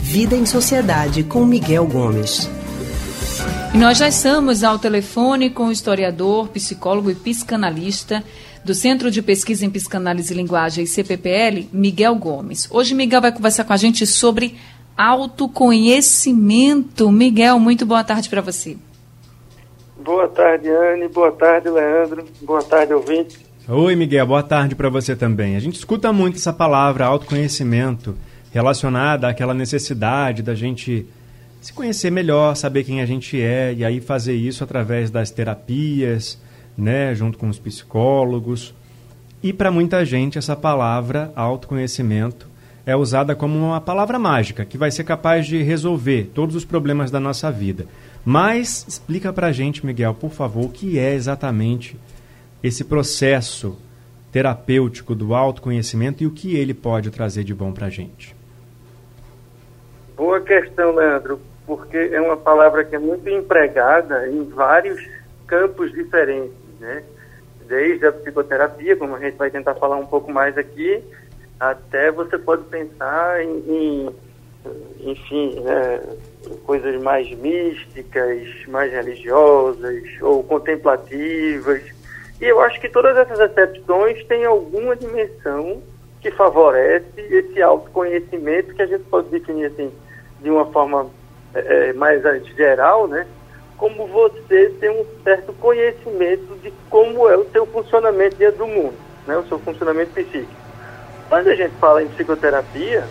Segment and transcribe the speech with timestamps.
[0.00, 2.50] Vida em Sociedade com Miguel Gomes.
[3.72, 8.22] E nós já estamos ao telefone com o historiador, psicólogo e psicanalista
[8.62, 12.68] do Centro de Pesquisa em Psicanálise e Linguagem, CPPL, Miguel Gomes.
[12.70, 14.58] Hoje Miguel vai conversar com a gente sobre
[14.96, 17.10] autoconhecimento.
[17.10, 18.76] Miguel, muito boa tarde para você.
[19.96, 21.08] Boa tarde, Anne.
[21.08, 22.26] Boa tarde, Leandro.
[22.42, 23.43] Boa tarde, ouvinte.
[23.66, 24.26] Oi, Miguel.
[24.26, 25.56] Boa tarde para você também.
[25.56, 28.14] A gente escuta muito essa palavra autoconhecimento
[28.52, 31.06] relacionada àquela necessidade da gente
[31.62, 36.38] se conhecer melhor, saber quem a gente é e aí fazer isso através das terapias,
[36.76, 38.74] né, junto com os psicólogos.
[39.42, 42.46] E para muita gente essa palavra autoconhecimento
[42.84, 47.10] é usada como uma palavra mágica que vai ser capaz de resolver todos os problemas
[47.10, 47.86] da nossa vida.
[48.26, 51.96] Mas explica para a gente, Miguel, por favor, o que é exatamente
[52.64, 53.78] esse processo
[54.32, 58.34] terapêutico do autoconhecimento e o que ele pode trazer de bom para a gente.
[60.16, 64.98] Boa questão, Leandro, porque é uma palavra que é muito empregada em vários
[65.46, 67.02] campos diferentes, né?
[67.68, 71.02] Desde a psicoterapia, como a gente vai tentar falar um pouco mais aqui,
[71.60, 74.14] até você pode pensar em, em
[75.00, 76.00] enfim, né,
[76.64, 81.93] coisas mais místicas, mais religiosas ou contemplativas.
[82.40, 85.82] E eu acho que todas essas acepções têm alguma dimensão
[86.20, 89.92] que favorece esse autoconhecimento que a gente pode definir assim
[90.40, 91.06] de uma forma
[91.54, 92.22] é, é mais
[92.56, 93.26] geral, né?
[93.76, 98.94] Como você tem um certo conhecimento de como é o seu funcionamento dentro do mundo,
[99.26, 99.36] né?
[99.36, 100.52] O seu funcionamento psíquico.
[101.28, 103.04] Quando a gente fala em psicoterapia,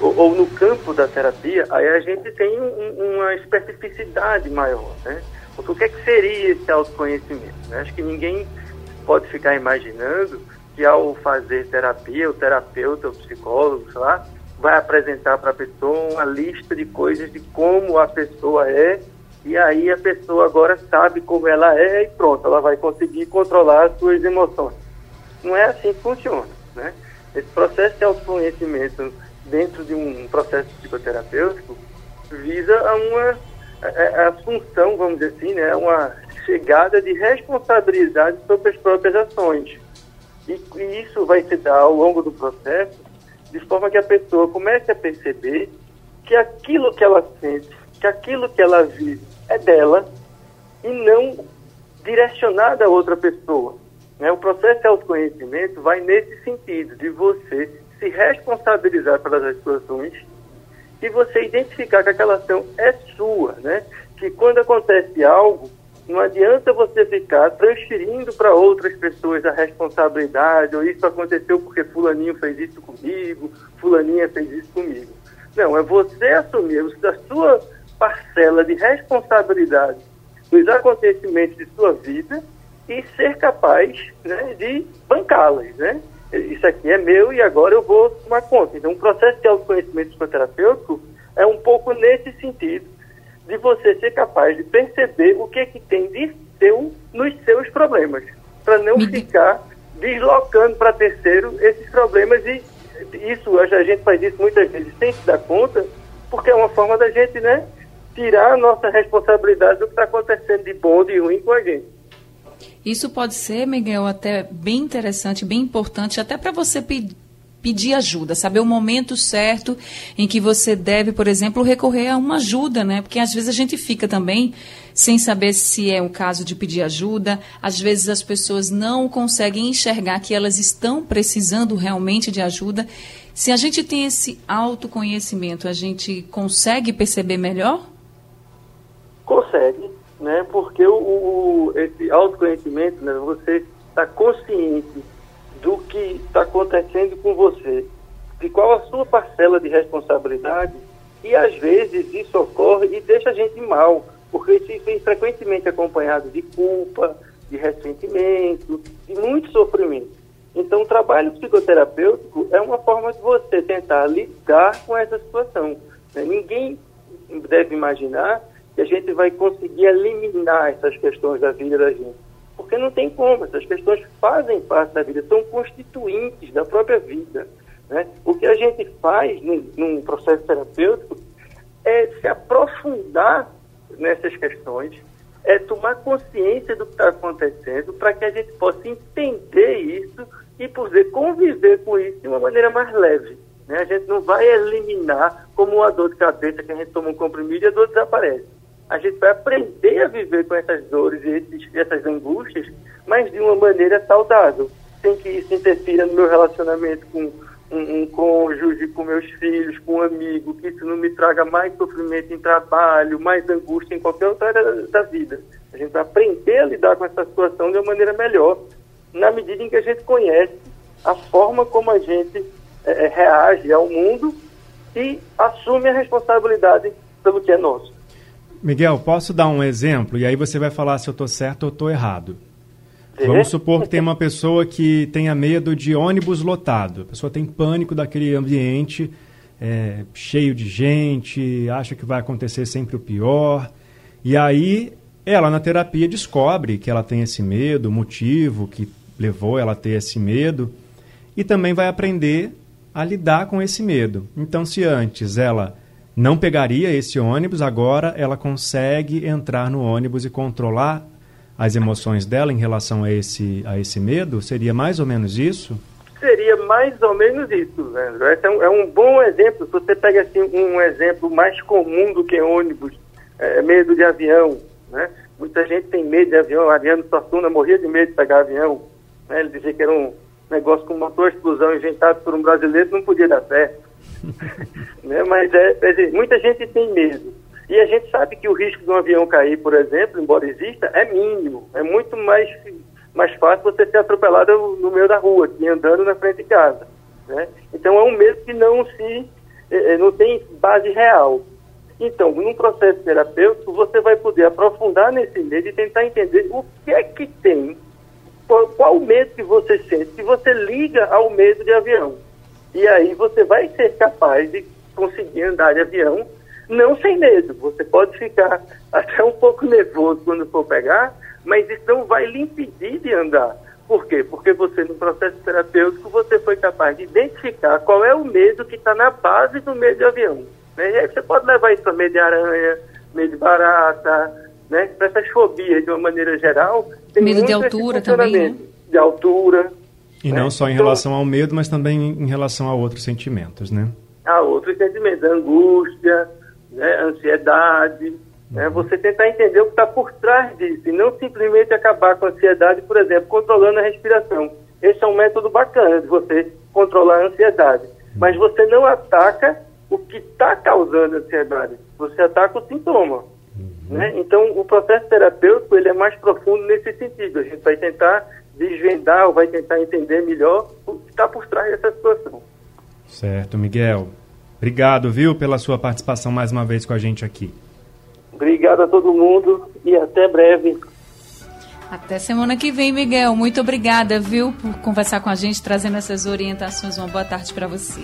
[0.00, 5.22] ou, ou no campo da terapia, aí a gente tem um, uma especificidade maior, né?
[5.56, 7.68] Porque o que, é que seria esse autoconhecimento?
[7.68, 7.80] Né?
[7.80, 8.46] Acho que ninguém
[9.04, 10.40] pode ficar imaginando
[10.76, 14.24] que ao fazer terapia, o terapeuta, o psicólogo, sei lá,
[14.60, 19.00] vai apresentar para a pessoa uma lista de coisas de como a pessoa é,
[19.44, 23.86] e aí a pessoa agora sabe como ela é e pronto, ela vai conseguir controlar
[23.86, 24.74] as suas emoções.
[25.42, 26.92] Não é assim que funciona, né?
[27.34, 29.12] Esse processo de autoconhecimento
[29.50, 31.76] dentro de um processo psicoterapêutico
[32.30, 33.38] visa a uma
[33.82, 36.14] a, a função, vamos dizer assim, né, uma
[36.44, 39.78] chegada de responsabilidade sobre as próprias ações.
[40.48, 42.98] E, e isso vai se dar ao longo do processo
[43.50, 45.70] de forma que a pessoa comece a perceber
[46.24, 47.68] que aquilo que ela sente,
[48.00, 50.06] que aquilo que ela vive é dela
[50.84, 51.44] e não
[52.04, 53.76] direcionada a outra pessoa.
[54.18, 54.30] Né?
[54.30, 60.12] O processo de autoconhecimento vai nesse sentido, de você se responsabilizar pelas situações
[61.02, 63.84] e você identificar que aquela ação é sua, né?
[64.16, 65.70] Que quando acontece algo,
[66.08, 72.34] não adianta você ficar transferindo para outras pessoas a responsabilidade, ou isso aconteceu porque fulaninho
[72.36, 75.12] fez isso comigo, fulaninha fez isso comigo.
[75.54, 77.60] Não, é você assumir a sua
[77.98, 79.98] parcela de responsabilidade
[80.50, 82.42] nos acontecimentos de sua vida
[82.88, 86.00] e ser capaz né, de bancá-las, né?
[86.32, 88.76] Isso aqui é meu e agora eu vou tomar conta.
[88.76, 91.00] Então, o processo de autoconhecimento psicoterapêutico
[91.34, 92.86] é um pouco nesse sentido
[93.46, 97.68] de você ser capaz de perceber o que é que tem de seu nos seus
[97.70, 98.24] problemas,
[98.64, 99.06] para não Me...
[99.06, 102.62] ficar deslocando para terceiro esses problemas e
[103.30, 105.84] isso a gente faz isso muitas vezes sem se dar conta,
[106.30, 107.66] porque é uma forma da gente, né,
[108.14, 111.86] tirar a nossa responsabilidade do que está acontecendo de bom de ruim com a gente.
[112.90, 117.14] Isso pode ser, Miguel, até bem interessante, bem importante, até para você pedir
[117.60, 119.76] pedir ajuda, saber o momento certo
[120.16, 123.02] em que você deve, por exemplo, recorrer a uma ajuda, né?
[123.02, 124.54] Porque às vezes a gente fica também
[124.94, 129.68] sem saber se é o caso de pedir ajuda, às vezes as pessoas não conseguem
[129.68, 132.86] enxergar que elas estão precisando realmente de ajuda.
[133.34, 137.86] Se a gente tem esse autoconhecimento, a gente consegue perceber melhor?
[139.26, 140.46] Consegue, né?
[140.50, 143.12] Porque o, o esse autoconhecimento, né?
[143.14, 145.02] Você está consciente
[145.62, 147.84] do que está acontecendo com você,
[148.40, 150.74] de qual a sua parcela de responsabilidade,
[151.24, 156.30] e às vezes isso ocorre e deixa a gente mal, porque isso vem frequentemente acompanhado
[156.30, 157.16] de culpa,
[157.50, 160.18] de ressentimento, de muito sofrimento.
[160.54, 165.76] Então, o trabalho psicoterapêutico é uma forma de você tentar lidar com essa situação.
[166.14, 166.24] Né?
[166.24, 166.78] Ninguém
[167.48, 168.42] deve imaginar
[168.78, 173.08] que a gente vai conseguir eliminar essas questões da vida da gente porque não tem
[173.08, 177.46] como, essas questões fazem parte da vida, são constituintes da própria vida.
[177.88, 178.06] Né?
[178.24, 181.16] O que a gente faz num, num processo terapêutico
[181.84, 183.48] é se aprofundar
[183.96, 185.00] nessas questões,
[185.44, 190.26] é tomar consciência do que está acontecendo para que a gente possa entender isso
[190.58, 193.38] e poder conviver com isso de uma maneira mais leve.
[193.68, 193.78] Né?
[193.78, 197.14] A gente não vai eliminar como uma dor de cabeça que a gente toma um
[197.14, 198.57] comprimido e a dor desaparece.
[198.88, 202.66] A gente vai aprender a viver com essas dores e esses, essas angústias,
[203.06, 204.70] mas de uma maneira saudável,
[205.02, 207.30] sem que isso interfira no meu relacionamento com
[207.70, 211.76] um, um cônjuge, com meus filhos, com um amigo, que isso não me traga mais
[211.76, 215.40] sofrimento em trabalho, mais angústia em qualquer outra área da vida.
[215.72, 218.58] A gente vai aprender a lidar com essa situação de uma maneira melhor,
[219.12, 220.54] na medida em que a gente conhece
[221.04, 222.44] a forma como a gente
[222.84, 224.34] é, reage ao mundo
[224.96, 226.92] e assume a responsabilidade
[227.22, 227.97] pelo que é nosso.
[228.62, 230.18] Miguel, posso dar um exemplo?
[230.18, 232.36] E aí você vai falar se eu estou certo ou estou errado.
[233.26, 237.02] Vamos supor que tem uma pessoa que tenha medo de ônibus lotado.
[237.02, 239.10] A pessoa tem pânico daquele ambiente
[239.60, 243.70] é, cheio de gente, acha que vai acontecer sempre o pior.
[244.24, 244.92] E aí
[245.26, 248.88] ela na terapia descobre que ela tem esse medo, o motivo que
[249.18, 250.72] levou ela a ter esse medo,
[251.36, 252.52] e também vai aprender
[252.94, 254.26] a lidar com esse medo.
[254.36, 255.76] Então, se antes ela
[256.18, 261.06] não pegaria esse ônibus, agora ela consegue entrar no ônibus e controlar
[261.56, 264.42] as emoções dela em relação a esse, a esse medo?
[264.42, 265.78] Seria mais ou menos isso?
[266.18, 268.24] Seria mais ou menos isso, Leandro.
[268.24, 269.64] É um, é um bom exemplo.
[269.66, 272.98] Se você pega assim, um exemplo mais comum do que ônibus,
[273.38, 274.58] é, medo de avião.
[274.90, 275.08] Né?
[275.38, 276.68] Muita gente tem medo de avião.
[276.68, 278.82] Ariano Suassuna morria de medo de pegar avião.
[279.28, 279.38] Né?
[279.38, 280.12] Ele dizia que era um
[280.50, 283.87] negócio com motor explosão inventado por um brasileiro, não podia dar certo.
[285.04, 285.22] Né?
[285.24, 287.32] Mas é, é, muita gente tem medo.
[287.68, 290.86] E a gente sabe que o risco de um avião cair, por exemplo, embora exista,
[290.94, 291.68] é mínimo.
[291.74, 292.48] É muito mais,
[293.14, 296.86] mais fácil você ser atropelado no meio da rua, andando na frente de casa.
[297.26, 297.46] Né?
[297.74, 299.28] Então é um medo que não se
[299.70, 301.42] eh, eh, não tem base real.
[302.00, 306.92] Então, num processo terapêutico, você vai poder aprofundar nesse medo e tentar entender o que
[306.92, 307.76] é que tem,
[308.46, 312.14] qual, qual o medo que você sente, se você liga ao medo de avião.
[312.78, 314.64] E aí você vai ser capaz de
[314.94, 316.24] conseguir andar de avião
[316.68, 317.52] não sem medo.
[317.54, 321.12] Você pode ficar até um pouco nervoso quando for pegar,
[321.44, 323.56] mas isso não vai lhe impedir de andar.
[323.88, 324.22] Por quê?
[324.22, 328.76] Porque você, no processo terapêutico, você foi capaz de identificar qual é o medo que
[328.76, 330.46] está na base do medo de avião.
[330.76, 330.92] Né?
[330.92, 332.78] E aí você pode levar isso para medo de aranha,
[333.12, 334.86] medo de barata, né?
[334.96, 336.88] Para essas fobias, de uma maneira geral.
[337.16, 338.54] medo de altura também, né?
[338.88, 339.72] De altura.
[340.22, 340.40] E né?
[340.40, 343.88] não só em então, relação ao medo, mas também em relação a outros sentimentos, né?
[344.24, 346.28] A outros sentimentos, angústia,
[346.70, 348.14] né, ansiedade,
[348.50, 352.26] né, você tentar entender o que está por trás disso e não simplesmente acabar com
[352.26, 354.50] a ansiedade, por exemplo, controlando a respiração.
[354.82, 359.98] Esse é um método bacana de você controlar a ansiedade, mas você não ataca o
[359.98, 363.24] que está causando a ansiedade, você ataca o sintoma.
[363.58, 363.96] Uhum.
[363.96, 364.12] Né?
[364.16, 367.40] Então, o processo terapêutico ele é mais profundo nesse sentido.
[367.40, 368.26] A gente vai tentar
[368.58, 372.42] desvendar ou vai tentar entender melhor o que está por trás dessa situação.
[373.06, 374.08] Certo, Miguel.
[374.56, 377.54] Obrigado, viu, pela sua participação mais uma vez com a gente aqui.
[378.32, 380.78] Obrigado a todo mundo e até breve.
[381.90, 383.34] Até semana que vem, Miguel.
[383.34, 386.98] Muito obrigada, viu, por conversar com a gente, trazendo essas orientações.
[386.98, 388.02] Uma boa tarde para você.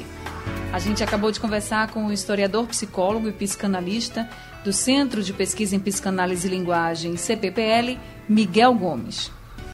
[0.72, 4.28] A gente acabou de conversar com o historiador, psicólogo e psicanalista
[4.64, 7.98] do Centro de Pesquisa em Psicanálise e Linguagem, CPPL,
[8.28, 9.30] Miguel Gomes.